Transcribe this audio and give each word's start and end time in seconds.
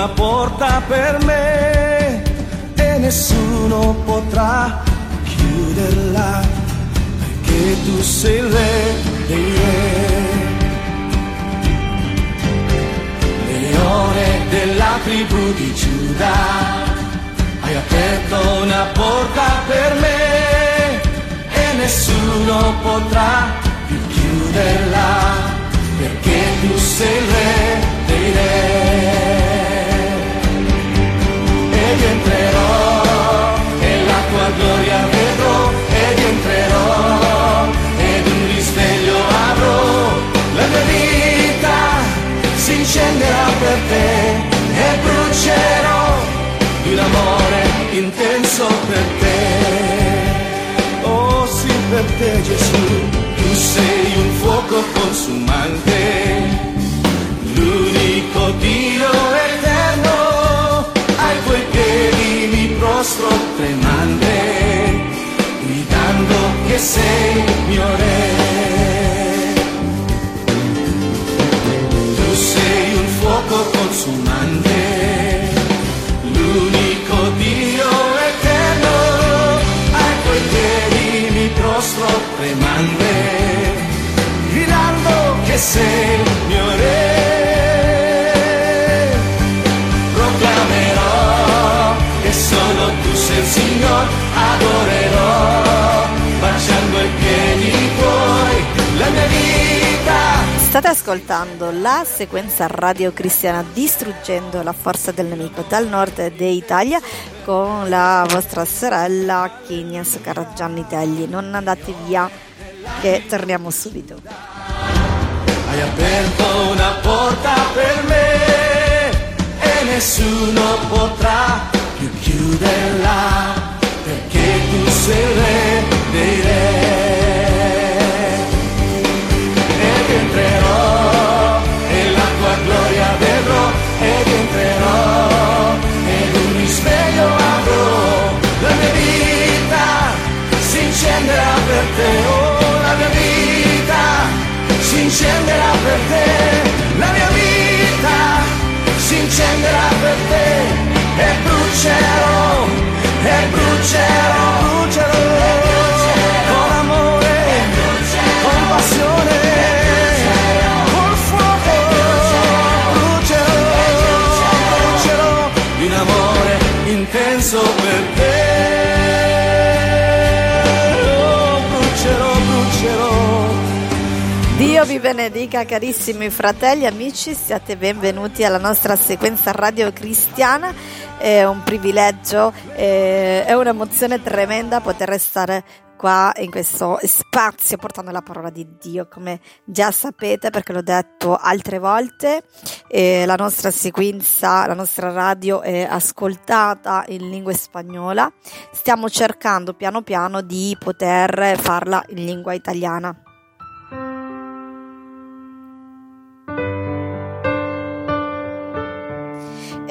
Una 0.00 0.08
porta 0.14 0.82
per 0.88 1.22
me 1.24 2.22
e 2.74 2.98
nessuno 3.00 3.94
potrà 4.06 4.82
chiuderla, 5.24 6.40
perché 7.18 7.76
tu 7.84 8.00
sei 8.00 8.38
il 8.38 8.44
re 8.44 8.94
dei 9.26 9.52
re. 9.58 10.38
Leone 13.50 14.28
della 14.48 14.98
tribù 15.04 15.52
di 15.52 15.74
Giuda, 15.74 16.32
hai 17.60 17.76
aperto 17.76 18.36
una 18.62 18.84
porta 18.94 19.48
per 19.66 19.94
me 20.00 21.02
e 21.52 21.72
nessuno 21.76 22.74
potrà 22.82 23.52
più 23.86 23.98
chiuderla 24.06 25.58
perché 25.98 26.40
tu 26.62 26.78
sei 26.78 27.16
il 27.18 27.30
re 27.32 27.59
consumante, 55.20 56.48
l'unico 57.54 58.50
Dio 58.58 59.10
eterno, 59.52 60.86
ai 61.18 61.42
tuoi 61.44 61.62
piedi 61.70 62.48
mi 62.50 62.66
prostro 62.78 63.28
tremante, 63.58 65.00
gridando 65.66 66.36
che 66.66 66.78
sei 66.78 67.44
mio 67.68 67.96
re. 67.96 68.28
Tu 72.16 72.34
sei 72.34 72.94
un 72.94 73.06
fuoco 73.20 73.56
consumante, 73.76 74.69
gridando 85.60 85.66
che 85.66 85.66
sei 85.66 86.14
il 86.14 86.22
mio 86.46 86.76
re. 86.76 87.18
Proclamerò 90.14 91.96
che 92.22 92.32
solo 92.32 92.90
tu 93.02 93.14
sei 93.14 93.38
il 93.38 93.44
Signore, 93.44 94.08
adorerò, 94.34 96.06
baciando 96.40 97.00
i 97.00 97.08
piedi 97.18 97.70
tuoi, 97.98 98.64
la 98.98 99.08
mia 99.10 99.26
vita. 99.26 100.48
State 100.56 100.88
ascoltando 100.88 101.70
la 101.72 102.04
sequenza 102.04 102.68
radio 102.68 103.12
cristiana 103.12 103.64
Distruggendo 103.72 104.62
la 104.62 104.72
forza 104.72 105.10
del 105.10 105.26
nemico 105.26 105.64
dal 105.68 105.88
nord 105.88 106.30
d'Italia 106.36 107.00
con 107.44 107.88
la 107.88 108.24
vostra 108.30 108.64
sorella 108.64 109.50
Kenias 109.66 110.20
Caraggianni 110.22 110.86
Tegli. 110.86 111.26
Non 111.28 111.52
andate 111.56 111.92
via 112.06 112.30
che 113.00 113.24
torniamo 113.28 113.70
subito. 113.70 114.79
Hai 115.70 115.80
aperto 115.82 116.44
una 116.72 116.90
porta 117.00 117.54
per 117.72 118.02
me 118.08 119.10
e 119.60 119.84
nessuno 119.84 120.78
potrà 120.88 121.70
più 121.96 122.10
chiuderla 122.18 123.54
perché 124.02 124.60
tu 124.68 124.90
sei 124.90 125.22
il 125.22 125.28
re 125.38 125.84
dei 126.10 126.40
re. 126.40 126.88
Ed 129.78 130.10
entrerò 130.10 130.59
incenderà 145.10 145.72
per 145.82 145.98
te, 146.08 146.98
la 146.98 147.10
mia 147.10 147.28
vita 147.30 148.18
si 148.96 149.18
incenderà 149.18 149.88
per 150.00 150.16
te. 150.28 150.48
E 151.22 151.28
brucerò, 151.42 152.66
e 153.24 153.46
brucerò, 153.50 154.50
brucerò 154.60 155.69
benedica 175.00 175.64
carissimi 175.64 176.28
fratelli 176.28 176.84
amici, 176.84 177.34
siate 177.34 177.76
benvenuti 177.76 178.44
alla 178.44 178.58
nostra 178.58 178.96
sequenza 178.96 179.50
radio 179.50 179.90
cristiana, 179.92 180.74
è 181.16 181.42
un 181.44 181.62
privilegio, 181.62 182.52
è 182.74 183.50
un'emozione 183.52 184.22
tremenda 184.22 184.80
poter 184.80 185.08
restare 185.08 185.64
qua 185.96 186.32
in 186.36 186.50
questo 186.50 186.98
spazio 187.02 187.78
portando 187.78 188.10
la 188.10 188.20
parola 188.20 188.50
di 188.50 188.76
Dio, 188.78 189.08
come 189.08 189.40
già 189.64 189.90
sapete 189.90 190.50
perché 190.50 190.74
l'ho 190.74 190.82
detto 190.82 191.34
altre 191.34 191.78
volte, 191.78 192.42
la 192.90 193.36
nostra 193.36 193.70
sequenza, 193.70 194.66
la 194.66 194.74
nostra 194.74 195.10
radio 195.10 195.62
è 195.62 195.86
ascoltata 195.88 197.04
in 197.08 197.30
lingua 197.30 197.54
spagnola, 197.54 198.30
stiamo 198.70 199.08
cercando 199.08 199.72
piano 199.72 200.02
piano 200.02 200.42
di 200.42 200.76
poter 200.78 201.58
farla 201.58 202.04
in 202.08 202.22
lingua 202.24 202.52
italiana. 202.52 203.22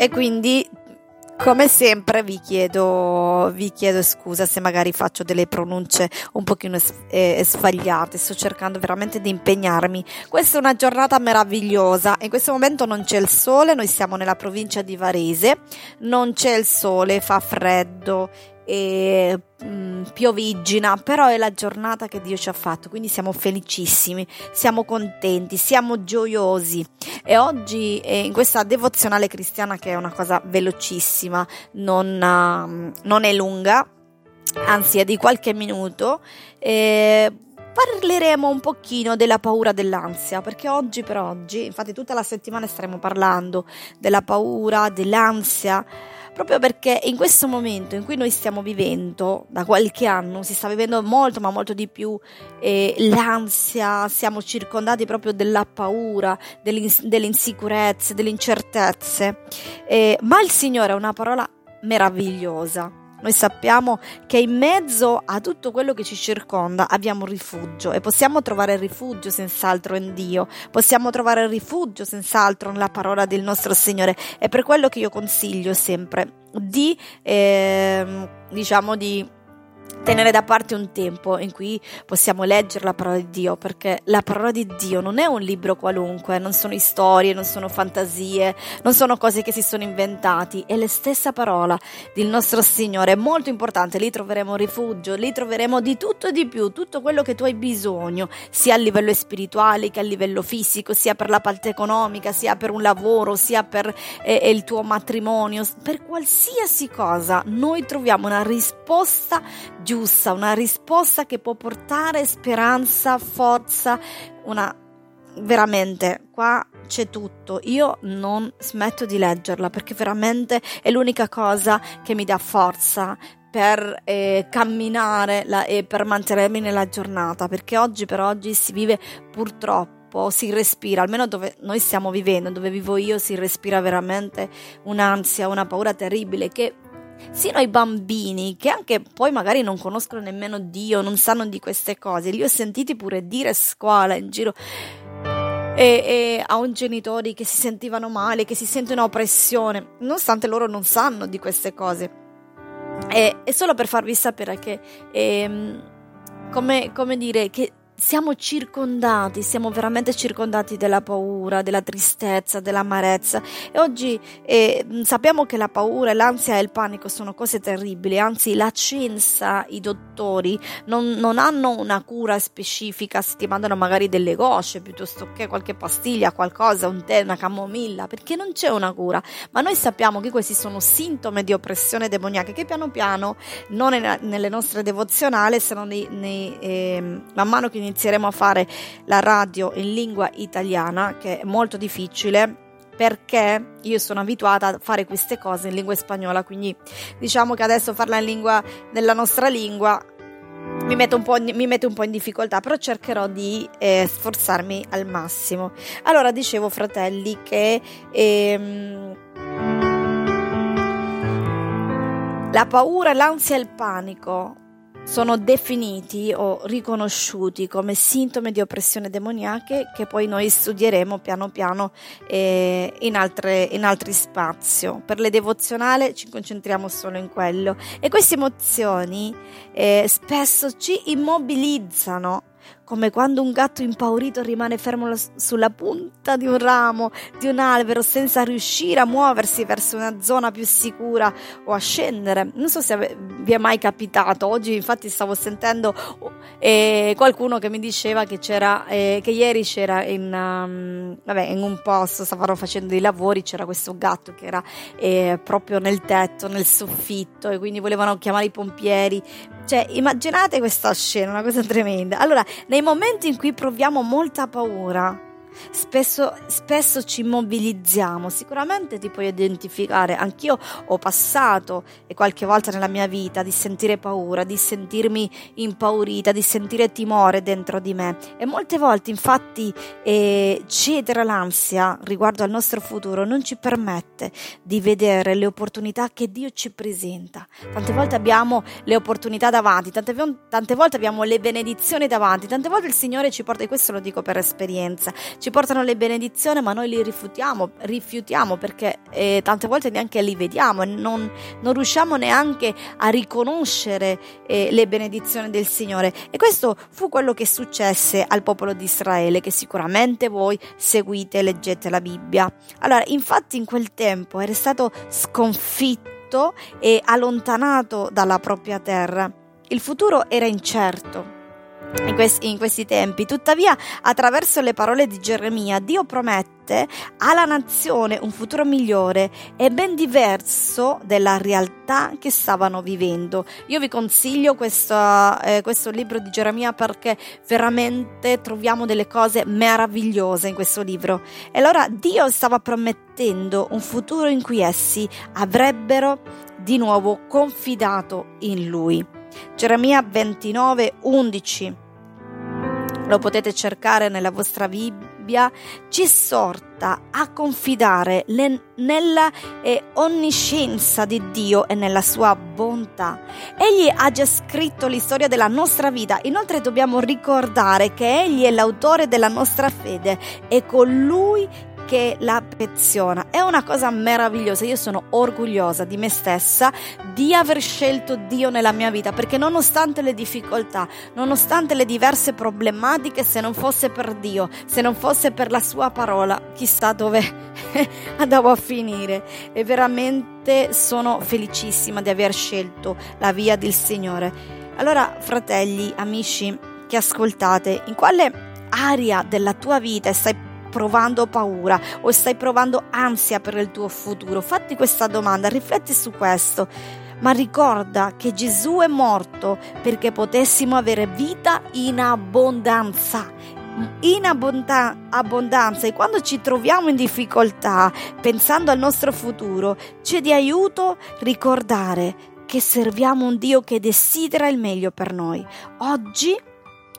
E 0.02 0.08
quindi, 0.08 0.66
come 1.38 1.68
sempre, 1.68 2.24
vi 2.24 2.40
chiedo, 2.40 3.52
vi 3.54 3.70
chiedo 3.74 4.02
scusa 4.02 4.46
se 4.46 4.62
magari 4.62 4.94
faccio 4.94 5.24
delle 5.24 5.46
pronunce 5.46 6.10
un 6.32 6.46
pochino 6.46 6.78
eh, 7.10 7.42
sbagliate. 7.44 8.18
Sto 8.18 8.34
cercando 8.34 8.80
veramente 8.80 9.20
di 9.20 9.30
impegnarmi. 9.30 10.06
Questa 10.30 10.56
è 10.56 10.62
una 10.62 10.74
giornata 10.74 11.20
meravigliosa. 11.20 12.16
In 12.22 12.30
questo 12.30 12.54
momento 12.54 12.86
non 12.86 13.04
c'è 13.04 13.18
il 13.18 13.28
sole, 13.28 13.74
noi 13.74 13.88
siamo 13.88 14.16
nella 14.16 14.38
provincia 14.38 14.82
di 14.82 14.96
Varese. 14.96 15.58
Non 15.98 16.32
c'è 16.32 16.56
il 16.56 16.64
sole, 16.64 17.20
fa 17.20 17.42
freddo 17.42 18.30
e 18.70 19.40
mh, 19.64 19.66
mm, 19.66 20.04
piovigina, 20.14 20.96
però 20.98 21.26
è 21.26 21.38
la 21.38 21.52
giornata 21.52 22.08
che 22.08 22.22
Dio 22.22 22.38
ci 22.38 22.50
ha 22.50 22.54
fatto, 22.54 22.88
quindi 22.88 23.08
siamo 23.08 23.32
felicissimi, 23.32 24.28
siamo 24.52 24.84
contenti, 24.84 25.58
siamo 25.58 26.04
gioiosi. 26.04 26.86
E 27.26 27.36
oggi 27.38 28.00
eh, 28.00 28.20
in 28.26 28.32
questa 28.32 28.62
devozionale 28.62 29.28
cristiana, 29.28 29.78
che 29.78 29.90
è 29.90 29.96
una 29.96 30.12
cosa 30.12 30.40
velocissima, 30.46 31.46
non, 31.74 32.14
uh, 32.22 33.08
non 33.08 33.24
è 33.24 33.34
lunga, 33.34 33.88
anzi 34.68 35.00
è 35.00 35.04
di 35.04 35.18
qualche 35.18 35.52
minuto, 35.56 36.22
eh, 36.60 37.34
parleremo 37.74 38.48
un 38.48 38.60
pochino 38.60 39.16
della 39.16 39.40
paura 39.40 39.72
dell'ansia, 39.72 40.42
perché 40.42 40.70
oggi 40.70 41.02
per 41.02 41.18
oggi, 41.18 41.66
infatti 41.66 41.92
tutta 41.92 42.14
la 42.14 42.22
settimana 42.22 42.68
staremo 42.68 43.00
parlando 43.00 43.66
della 43.98 44.22
paura, 44.22 44.90
dell'ansia, 44.90 45.84
proprio 46.34 46.60
perché 46.60 47.00
in 47.04 47.16
questo 47.16 47.48
momento 47.48 47.96
in 47.96 48.06
cui 48.06 48.16
noi 48.16 48.30
stiamo 48.30 48.62
vivendo, 48.62 49.46
da 49.50 49.66
qualche 49.66 50.06
anno, 50.06 50.44
si 50.44 50.54
sta 50.54 50.68
vivendo 50.68 51.02
molto 51.02 51.40
ma 51.40 51.50
molto 51.50 51.74
di 51.74 51.88
più 51.88 52.18
eh, 52.60 52.96
l'ansia, 52.98 54.08
siamo 54.08 54.42
circondati 54.42 55.06
proprio 55.06 55.34
della 55.34 55.66
paura, 55.66 56.38
delle, 56.62 56.92
delle 57.04 57.26
insicurezze, 57.26 58.14
delle 58.14 58.30
incertezze, 58.30 59.44
eh, 59.88 60.18
ma 60.22 60.42
il 60.42 60.52
Signore 60.52 60.94
ha 60.94 60.96
una 60.96 61.14
parola 61.14 61.48
meravigliosa 61.82 62.99
noi 63.22 63.32
sappiamo 63.32 64.00
che 64.26 64.40
in 64.40 64.58
mezzo 64.58 65.22
a 65.24 65.40
tutto 65.42 65.72
quello 65.72 65.94
che 65.94 66.04
ci 66.04 66.16
circonda 66.16 66.88
abbiamo 66.88 67.26
rifugio 67.26 67.92
e 67.92 68.00
possiamo 68.00 68.42
trovare 68.42 68.78
rifugio 68.78 69.30
senz'altro 69.30 69.96
in 69.96 70.14
Dio, 70.14 70.48
possiamo 70.72 71.10
trovare 71.10 71.48
rifugio 71.48 72.06
senz'altro 72.06 72.72
nella 72.72 72.90
parola 72.90 73.26
del 73.26 73.42
nostro 73.42 73.74
Signore. 73.74 74.16
È 74.38 74.50
per 74.50 74.64
quello 74.64 74.90
che 74.90 75.00
io 75.00 75.10
consiglio 75.10 75.74
sempre 75.74 76.48
di, 76.52 76.98
eh, 77.22 78.28
diciamo, 78.50 78.96
di 78.96 79.38
tenere 80.04 80.32
da 80.32 80.44
parte 80.44 80.76
un 80.76 80.92
tempo 80.92 81.38
in 81.38 81.52
cui 81.52 81.80
possiamo 82.06 82.44
leggere 82.44 82.86
la 82.86 82.94
parola 82.94 83.18
di 83.18 83.30
Dio, 83.30 83.58
perché 83.58 84.00
la 84.06 84.22
parola 84.22 84.52
di 84.52 84.68
Dio 84.78 85.02
non 85.02 85.20
è 85.20 85.26
un 85.26 85.42
libro 85.42 85.76
qualunque, 85.76 86.40
non 86.40 86.54
sono 86.54 86.78
storie, 86.80 87.34
non 87.34 87.44
sono 87.44 87.68
fantasie, 87.68 88.56
non 88.84 88.94
sono 88.94 89.18
cose 89.18 89.42
che 89.42 89.52
si 89.52 89.62
sono 89.62 89.84
inventati, 89.84 90.64
è 90.66 90.76
la 90.76 90.88
stessa 90.88 91.32
parola 91.32 91.78
del 92.14 92.28
nostro 92.28 92.62
Signore, 92.62 93.14
è 93.14 93.16
molto 93.16 93.50
importante, 93.50 94.00
lì 94.00 94.10
troveremo 94.10 94.56
rifugio, 94.56 95.16
lì 95.16 95.32
troveremo 95.32 95.82
di 95.82 95.98
tutto 95.98 96.28
e 96.28 96.32
di 96.32 96.48
più, 96.48 96.72
tutto 96.72 97.02
quello 97.02 97.22
che 97.22 97.36
tu 97.36 97.44
hai 97.44 97.54
bisogno, 97.54 98.30
sia 98.50 98.76
a 98.76 98.78
livello 98.78 99.14
spirituale 99.14 99.92
che 99.92 100.00
a 100.00 100.04
livello 100.04 100.42
fisico, 100.42 100.94
sia 100.94 101.16
per 101.16 101.30
la 101.30 101.40
parte 101.40 101.70
economica, 101.70 102.32
sia 102.32 102.56
per 102.56 102.72
un 102.72 102.82
lavoro, 102.82 103.36
sia 103.36 103.64
per 103.64 103.94
eh, 104.24 104.50
il 104.50 104.64
tuo 104.64 104.82
matrimonio, 104.82 105.64
per 105.84 106.04
qualsiasi 106.04 106.90
cosa 106.90 107.44
noi 107.46 107.86
troviamo 107.86 108.28
una 108.28 108.44
risposta 108.44 109.42
giusta, 109.84 109.89
una 109.94 110.54
risposta 110.54 111.26
che 111.26 111.40
può 111.40 111.56
portare 111.56 112.26
speranza, 112.26 113.18
forza, 113.18 114.00
una 114.46 114.76
veramente 115.42 116.28
qua 116.32 116.66
c'è 116.88 117.10
tutto. 117.10 117.60
Io 117.64 117.98
non 118.02 118.52
smetto 118.58 119.06
di 119.06 119.18
leggerla 119.18 119.70
perché 119.70 119.94
veramente 119.94 120.62
è 120.82 120.92
l'unica 120.92 121.30
cosa 121.30 121.82
che 122.04 122.16
mi 122.16 122.26
dà 122.26 122.38
forza 122.38 123.18
per 123.50 124.02
eh, 124.04 124.48
camminare 124.50 125.44
la, 125.46 125.66
e 125.66 125.84
per 125.84 126.06
mantenermi 126.06 126.60
nella 126.60 126.88
giornata 126.88 127.48
perché 127.48 127.78
oggi 127.78 128.06
per 128.06 128.20
oggi 128.20 128.54
si 128.54 128.72
vive 128.72 129.00
purtroppo 129.32 129.98
si 130.30 130.52
respira, 130.52 131.04
almeno 131.04 131.28
dove 131.28 131.56
noi 131.62 131.78
stiamo 131.78 132.10
vivendo, 132.10 132.50
dove 132.50 132.72
vivo 132.72 132.98
io, 132.98 133.20
si 133.20 133.36
respira 133.36 133.80
veramente 133.80 134.50
un'ansia, 134.86 135.48
una 135.48 135.68
paura 135.68 135.94
terribile 135.94 136.48
che 136.50 136.74
sino 137.32 137.58
ai 137.58 137.68
bambini 137.68 138.56
che 138.58 138.70
anche 138.70 139.02
poi 139.02 139.32
magari 139.32 139.62
non 139.62 139.78
conoscono 139.78 140.22
nemmeno 140.22 140.60
Dio, 140.60 141.02
non 141.02 141.18
sanno 141.18 141.46
di 141.46 141.60
queste 141.60 141.98
cose, 141.98 142.32
li 142.32 142.44
ho 142.44 142.48
sentiti 142.48 142.96
pure 142.96 143.28
dire 143.28 143.50
a 143.50 143.54
scuola 143.54 144.16
in 144.16 144.30
giro 144.30 144.54
e, 145.80 146.04
e, 146.06 146.44
a 146.46 146.58
un 146.58 146.74
genitori 146.74 147.34
che 147.34 147.46
si 147.46 147.56
sentivano 147.56 148.10
male, 148.10 148.44
che 148.44 148.54
si 148.54 148.66
sentono 148.66 149.04
oppressione, 149.04 149.92
nonostante 150.00 150.46
loro 150.46 150.68
non 150.68 150.84
sanno 150.84 151.26
di 151.26 151.40
queste 151.40 151.74
cose. 151.74 152.12
E, 153.08 153.44
è 153.46 153.52
solo 153.52 153.74
per 153.76 153.88
farvi 153.88 154.14
sapere 154.14 154.60
che, 154.60 154.80
eh, 155.14 155.80
come, 156.52 156.92
come 156.94 157.16
dire, 157.16 157.50
che 157.50 157.72
siamo 158.00 158.36
circondati, 158.36 159.42
siamo 159.42 159.70
veramente 159.70 160.16
circondati 160.16 160.78
della 160.78 161.02
paura, 161.02 161.62
della 161.62 161.82
tristezza, 161.82 162.60
dell'amarezza. 162.60 163.42
E 163.72 163.80
oggi 163.80 164.20
eh, 164.44 164.86
sappiamo 165.04 165.46
che 165.46 165.58
la 165.58 165.68
paura, 165.68 166.14
l'ansia 166.14 166.58
e 166.58 166.62
il 166.62 166.72
panico 166.72 167.10
sono 167.10 167.34
cose 167.34 167.60
terribili, 167.60 168.20
anzi 168.20 168.56
la 168.56 168.72
scienza, 168.74 169.66
i 169.70 169.80
dottori 169.80 170.60
non, 170.86 171.12
non 171.18 171.38
hanno 171.38 171.78
una 171.78 172.02
cura 172.04 172.40
specifica, 172.40 173.22
si 173.22 173.36
ti 173.36 173.48
mandano 173.48 173.76
magari 173.76 174.10
delle 174.10 174.36
gocce 174.36 174.82
piuttosto 174.82 175.32
che 175.34 175.48
qualche 175.48 175.76
pastiglia, 175.76 176.32
qualcosa, 176.32 176.88
un 176.88 177.04
tè, 177.04 177.22
una 177.22 177.38
camomilla, 177.38 178.08
perché 178.08 178.36
non 178.36 178.52
c'è 178.54 178.70
una 178.70 178.94
cura, 178.94 179.22
ma 179.52 179.62
noi 179.62 179.76
sappiamo 179.76 180.20
che 180.20 180.32
questi 180.32 180.54
sono 180.54 180.80
sintomi 180.80 181.44
di 181.44 181.54
oppressione 181.54 182.08
demoniaca 182.08 182.52
che 182.54 182.66
piano 182.66 182.90
piano, 182.90 183.36
non 183.70 183.92
nelle 184.22 184.50
nostre 184.50 184.84
devozionali, 184.84 185.60
se 185.60 185.74
non 185.74 185.88
nei, 185.88 186.08
nei, 186.10 186.58
eh, 186.60 187.22
man 187.34 187.48
mano 187.50 187.70
che 187.70 187.80
inizieremo 187.90 188.28
a 188.28 188.32
fare 188.32 188.68
la 189.06 189.20
radio 189.20 189.72
in 189.76 189.94
lingua 189.94 190.30
italiana, 190.36 191.18
che 191.18 191.40
è 191.40 191.44
molto 191.44 191.78
difficile 191.78 192.68
perché 192.96 193.78
io 193.84 193.98
sono 193.98 194.20
abituata 194.20 194.68
a 194.68 194.80
fare 194.82 195.06
queste 195.06 195.38
cose 195.38 195.70
in 195.70 195.76
lingua 195.76 195.96
spagnola, 195.96 196.44
quindi 196.44 196.76
diciamo 197.18 197.54
che 197.54 197.64
adesso 197.64 197.94
farla 197.94 198.18
in 198.18 198.26
lingua 198.26 198.62
nella 198.92 199.14
nostra 199.14 199.48
lingua 199.48 200.04
mi 200.84 200.96
mette 200.96 201.16
un 201.16 201.24
un 201.26 201.94
po 201.94 202.04
in 202.04 202.12
difficoltà, 202.12 202.60
però 202.60 202.76
cercherò 202.76 203.28
di 203.28 203.68
eh, 203.78 204.10
sforzarmi 204.12 204.86
al 204.90 205.06
massimo. 205.06 205.72
Allora, 206.04 206.32
dicevo, 206.32 206.68
fratelli, 206.68 207.38
che 207.44 207.80
ehm, 208.12 209.18
la 212.52 212.66
paura, 212.66 213.14
l'ansia 213.14 213.56
e 213.56 213.60
il 213.60 213.70
panico 213.70 214.56
sono 215.04 215.38
definiti 215.38 216.34
o 216.36 216.62
riconosciuti 216.66 217.68
come 217.68 217.94
sintomi 217.94 218.52
di 218.52 218.62
oppressione 218.62 219.10
demoniache 219.10 219.92
che 219.96 220.06
poi 220.06 220.28
noi 220.28 220.50
studieremo 220.50 221.18
piano 221.18 221.50
piano 221.50 221.92
eh, 222.28 222.94
in, 223.00 223.16
altre, 223.16 223.64
in 223.64 223.84
altri 223.84 224.14
spazi. 224.14 224.92
Per 225.06 225.20
le 225.20 225.30
devozionali 225.30 226.14
ci 226.14 226.30
concentriamo 226.30 226.88
solo 226.88 227.18
in 227.18 227.30
quello 227.30 227.76
e 228.00 228.10
queste 228.10 228.36
emozioni 228.36 229.36
eh, 229.72 230.06
spesso 230.08 230.72
ci 230.78 231.12
immobilizzano 231.12 232.44
come 232.90 233.12
quando 233.12 233.44
un 233.44 233.52
gatto 233.52 233.84
impaurito 233.84 234.42
rimane 234.42 234.80
fermo 234.80 235.14
sulla 235.36 235.70
punta 235.70 236.36
di 236.38 236.48
un 236.48 236.58
ramo 236.58 237.12
di 237.38 237.46
un 237.46 237.60
albero 237.60 238.02
senza 238.02 238.42
riuscire 238.42 239.00
a 239.00 239.06
muoversi 239.06 239.64
verso 239.64 239.96
una 239.96 240.20
zona 240.22 240.50
più 240.50 240.66
sicura 240.66 241.32
o 241.66 241.74
a 241.74 241.78
scendere. 241.78 242.50
Non 242.56 242.68
so 242.68 242.82
se 242.82 243.16
vi 243.42 243.54
è 243.54 243.60
mai 243.60 243.78
capitato. 243.78 244.48
Oggi, 244.48 244.74
infatti, 244.74 245.08
stavo 245.08 245.36
sentendo 245.36 245.94
eh, 246.58 247.14
qualcuno 247.16 247.60
che 247.60 247.70
mi 247.70 247.78
diceva 247.78 248.24
che 248.24 248.40
c'era, 248.40 248.88
eh, 248.88 249.20
che 249.22 249.30
ieri 249.30 249.62
c'era 249.62 250.04
in, 250.04 250.34
um, 250.34 251.16
vabbè, 251.24 251.44
in 251.44 251.62
un 251.62 251.80
posto, 251.84 252.26
stavano 252.26 252.56
facendo 252.56 252.88
dei 252.88 253.02
lavori, 253.02 253.44
c'era 253.44 253.66
questo 253.66 253.96
gatto 254.00 254.34
che 254.34 254.46
era 254.46 254.64
eh, 254.98 255.40
proprio 255.44 255.78
nel 255.78 256.02
tetto, 256.02 256.48
nel 256.48 256.66
soffitto, 256.66 257.50
e 257.50 257.60
quindi 257.60 257.80
volevano 257.80 258.18
chiamare 258.18 258.46
i 258.46 258.52
pompieri. 258.52 259.22
Cioè, 259.66 259.86
immaginate 259.92 260.58
questa 260.58 260.92
scena, 260.96 261.30
una 261.30 261.44
cosa 261.44 261.62
tremenda. 261.62 262.18
Allora, 262.18 262.44
nei 262.66 262.79
nei 262.80 262.88
momenti 262.88 263.28
in 263.28 263.36
cui 263.36 263.52
proviamo 263.52 264.02
molta 264.02 264.48
paura, 264.48 265.29
Spesso, 265.72 266.36
spesso, 266.48 267.04
ci 267.04 267.24
mobilizziamo, 267.24 268.30
sicuramente 268.30 268.98
ti 268.98 269.10
puoi 269.10 269.28
identificare, 269.28 270.16
anch'io 270.16 270.58
ho 270.86 270.98
passato 270.98 271.84
e 272.08 272.14
qualche 272.14 272.46
volta 272.46 272.72
nella 272.72 272.88
mia 272.88 273.08
vita 273.08 273.44
di 273.44 273.52
sentire 273.52 273.98
paura, 273.98 274.44
di 274.44 274.58
sentirmi 274.58 275.30
impaurita, 275.56 276.32
di 276.32 276.42
sentire 276.42 276.92
timore 276.92 277.42
dentro 277.42 277.80
di 277.80 277.94
me. 277.94 278.18
E 278.38 278.46
molte 278.46 278.78
volte 278.78 279.10
infatti 279.10 279.74
eh, 280.04 280.64
cedere 280.68 281.22
all'ansia 281.22 281.98
riguardo 282.04 282.44
al 282.44 282.50
nostro 282.50 282.80
futuro 282.80 283.26
non 283.26 283.44
ci 283.44 283.58
permette 283.58 284.32
di 284.62 284.80
vedere 284.82 285.36
le 285.36 285.46
opportunità 285.46 286.10
che 286.14 286.32
Dio 286.32 286.50
ci 286.52 286.72
presenta. 286.72 287.48
Tante 287.72 287.94
volte 287.94 288.16
abbiamo 288.16 288.64
le 288.84 288.96
opportunità 288.96 289.50
davanti, 289.50 289.92
tante, 289.92 290.16
tante 290.50 290.76
volte 290.76 290.96
abbiamo 290.96 291.24
le 291.24 291.40
benedizioni 291.40 292.08
davanti, 292.08 292.48
tante 292.48 292.70
volte 292.70 292.88
il 292.88 292.94
Signore 292.94 293.32
ci 293.32 293.44
porta, 293.44 293.64
e 293.64 293.68
questo 293.68 293.92
lo 293.92 294.00
dico 294.00 294.22
per 294.22 294.38
esperienza, 294.38 295.14
ci 295.40 295.50
portano 295.52 295.84
le 295.84 295.96
benedizioni, 295.96 296.62
ma 296.62 296.74
noi 296.74 296.90
li 296.90 297.02
rifiutiamo, 297.02 297.72
rifiutiamo 297.80 298.58
perché 298.58 299.00
eh, 299.12 299.42
tante 299.44 299.68
volte 299.68 299.90
neanche 299.90 300.22
li 300.22 300.36
vediamo 300.36 300.84
e 300.84 300.86
non, 300.86 301.32
non 301.62 301.74
riusciamo 301.74 302.18
neanche 302.18 302.74
a 302.98 303.08
riconoscere 303.10 304.20
eh, 304.46 304.70
le 304.72 304.88
benedizioni 304.88 305.50
del 305.50 305.66
Signore. 305.66 306.14
E 306.30 306.38
questo 306.38 306.76
fu 306.92 307.10
quello 307.10 307.34
che 307.34 307.46
successe 307.46 308.24
al 308.28 308.44
popolo 308.44 308.74
di 308.74 308.84
Israele, 308.84 309.40
che 309.40 309.52
sicuramente 309.52 310.28
voi 310.28 310.60
seguite 310.76 311.40
e 311.40 311.44
leggete 311.44 311.90
la 311.90 312.02
Bibbia. 312.02 312.52
Allora, 312.80 313.04
infatti 313.08 313.58
in 313.58 313.66
quel 313.66 313.94
tempo 313.94 314.40
era 314.40 314.54
stato 314.54 314.92
sconfitto 315.08 316.54
e 316.80 317.02
allontanato 317.04 318.10
dalla 318.12 318.40
propria 318.40 318.80
terra. 318.80 319.32
Il 319.70 319.80
futuro 319.80 320.30
era 320.30 320.46
incerto 320.46 321.38
in 322.06 322.16
questi, 322.16 322.50
in 322.50 322.58
questi 322.58 322.86
tempi. 322.86 323.26
Tuttavia, 323.26 323.76
attraverso 324.02 324.62
le 324.62 324.74
parole 324.74 325.08
di 325.08 325.20
Geremia, 325.20 325.80
Dio 325.80 326.04
promette 326.04 326.88
alla 327.18 327.46
nazione 327.46 328.20
un 328.22 328.32
futuro 328.32 328.64
migliore 328.64 329.32
e 329.56 329.72
ben 329.72 329.96
diverso 329.96 331.00
della 331.04 331.38
realtà 331.38 332.12
che 332.20 332.30
stavano 332.30 332.82
vivendo. 332.82 333.46
Io 333.68 333.80
vi 333.80 333.88
consiglio 333.88 334.56
questo, 334.56 334.96
eh, 335.42 335.62
questo 335.64 335.90
libro 335.90 336.20
di 336.20 336.30
Geremia 336.30 336.74
perché 336.74 337.18
veramente 337.48 338.42
troviamo 338.42 338.86
delle 338.86 339.08
cose 339.08 339.46
meravigliose 339.46 340.48
in 340.48 340.56
questo 340.56 340.84
libro. 340.84 341.22
E 341.52 341.58
allora 341.58 341.88
Dio 341.90 342.30
stava 342.30 342.60
promettendo 342.60 343.68
un 343.72 343.82
futuro 343.82 344.28
in 344.28 344.42
cui 344.42 344.62
essi 344.62 345.10
avrebbero 345.34 346.20
di 346.58 346.78
nuovo 346.78 347.22
confidato 347.28 348.36
in 348.40 348.68
Lui. 348.68 349.19
Geremia 349.56 350.02
29, 350.02 350.94
11. 351.02 351.76
Lo 353.08 353.18
potete 353.18 353.54
cercare 353.54 354.08
nella 354.08 354.30
vostra 354.30 354.70
Bibbia. 354.70 355.52
Ci 355.90 356.06
sorta 356.06 357.08
a 357.10 357.32
confidare 357.32 358.24
nella 358.28 359.32
eh, 359.64 359.84
onniscienza 359.94 361.06
di 361.06 361.32
Dio 361.32 361.68
e 361.68 361.74
nella 361.74 362.02
sua 362.02 362.36
bontà. 362.36 363.20
Egli 363.58 363.92
ha 363.94 364.12
già 364.12 364.28
scritto 364.28 364.86
l'istoria 364.86 365.28
della 365.28 365.48
nostra 365.48 365.90
vita. 365.90 366.20
Inoltre 366.24 366.62
dobbiamo 366.62 367.00
ricordare 367.00 367.96
che 367.96 368.22
Egli 368.22 368.44
è 368.44 368.52
l'autore 368.52 369.08
della 369.08 369.28
nostra 369.28 369.70
fede 369.70 370.20
e 370.48 370.66
colui 370.68 371.48
che 371.90 372.18
la 372.20 372.44
peziona. 372.44 373.32
È 373.32 373.40
una 373.40 373.64
cosa 373.64 373.90
meravigliosa, 373.90 374.64
io 374.64 374.76
sono 374.76 375.06
orgogliosa 375.10 375.86
di 375.86 375.98
me 375.98 376.08
stessa 376.08 376.72
di 377.16 377.34
aver 377.34 377.60
scelto 377.60 378.16
Dio 378.16 378.52
nella 378.52 378.72
mia 378.72 378.92
vita, 378.92 379.12
perché 379.12 379.40
nonostante 379.40 380.04
le 380.04 380.14
difficoltà, 380.14 380.88
nonostante 381.16 381.74
le 381.74 381.86
diverse 381.86 382.34
problematiche, 382.34 383.24
se 383.24 383.42
non 383.42 383.56
fosse 383.56 383.90
per 383.90 384.14
Dio, 384.14 384.50
se 384.68 384.82
non 384.82 384.94
fosse 384.94 385.32
per 385.32 385.50
la 385.50 385.60
sua 385.60 385.90
parola, 385.90 386.40
chissà 386.54 386.94
dove 386.94 387.24
andavo 388.18 388.52
a 388.52 388.56
finire. 388.56 389.24
E 389.52 389.64
veramente 389.64 390.72
sono 390.74 391.20
felicissima 391.22 392.04
di 392.04 392.10
aver 392.10 392.36
scelto 392.36 392.98
la 393.18 393.34
via 393.34 393.56
del 393.56 393.74
Signore. 393.74 394.32
Allora, 394.76 395.16
fratelli, 395.18 395.92
amici 395.96 396.56
che 396.88 396.98
ascoltate, 396.98 397.82
in 397.88 397.96
quale 397.96 398.32
area 398.70 399.24
della 399.28 399.56
tua 399.56 399.80
vita 399.80 400.14
stai 400.14 400.49
provando 400.70 401.28
paura 401.28 401.80
o 402.02 402.12
stai 402.12 402.36
provando 402.36 402.84
ansia 402.92 403.40
per 403.40 403.56
il 403.56 403.72
tuo 403.72 403.88
futuro, 403.88 404.42
fatti 404.42 404.76
questa 404.76 405.08
domanda, 405.08 405.48
rifletti 405.48 405.94
su 405.94 406.12
questo. 406.12 406.68
Ma 407.20 407.32
ricorda 407.32 408.14
che 408.16 408.34
Gesù 408.34 408.78
è 408.78 408.88
morto 408.88 409.58
perché 409.82 410.14
potessimo 410.14 410.78
avere 410.78 411.06
vita 411.06 411.62
in 411.74 412.00
abbondanza 412.00 413.60
in 414.02 414.26
abbonda- 414.26 415.08
abbondanza 415.10 415.88
e 415.88 415.94
quando 415.94 416.20
ci 416.20 416.42
troviamo 416.42 416.90
in 416.90 416.96
difficoltà 416.96 417.92
pensando 418.20 418.72
al 418.72 418.78
nostro 418.78 419.14
futuro 419.14 419.78
c'è 420.02 420.20
di 420.20 420.34
aiuto 420.34 420.98
ricordare 421.20 422.16
che 422.46 422.60
serviamo 422.60 423.26
un 423.26 423.38
Dio 423.38 423.62
che 423.62 423.80
desidera 423.80 424.48
il 424.48 424.58
meglio 424.58 424.90
per 424.90 425.14
noi. 425.14 425.46
Oggi 425.78 426.36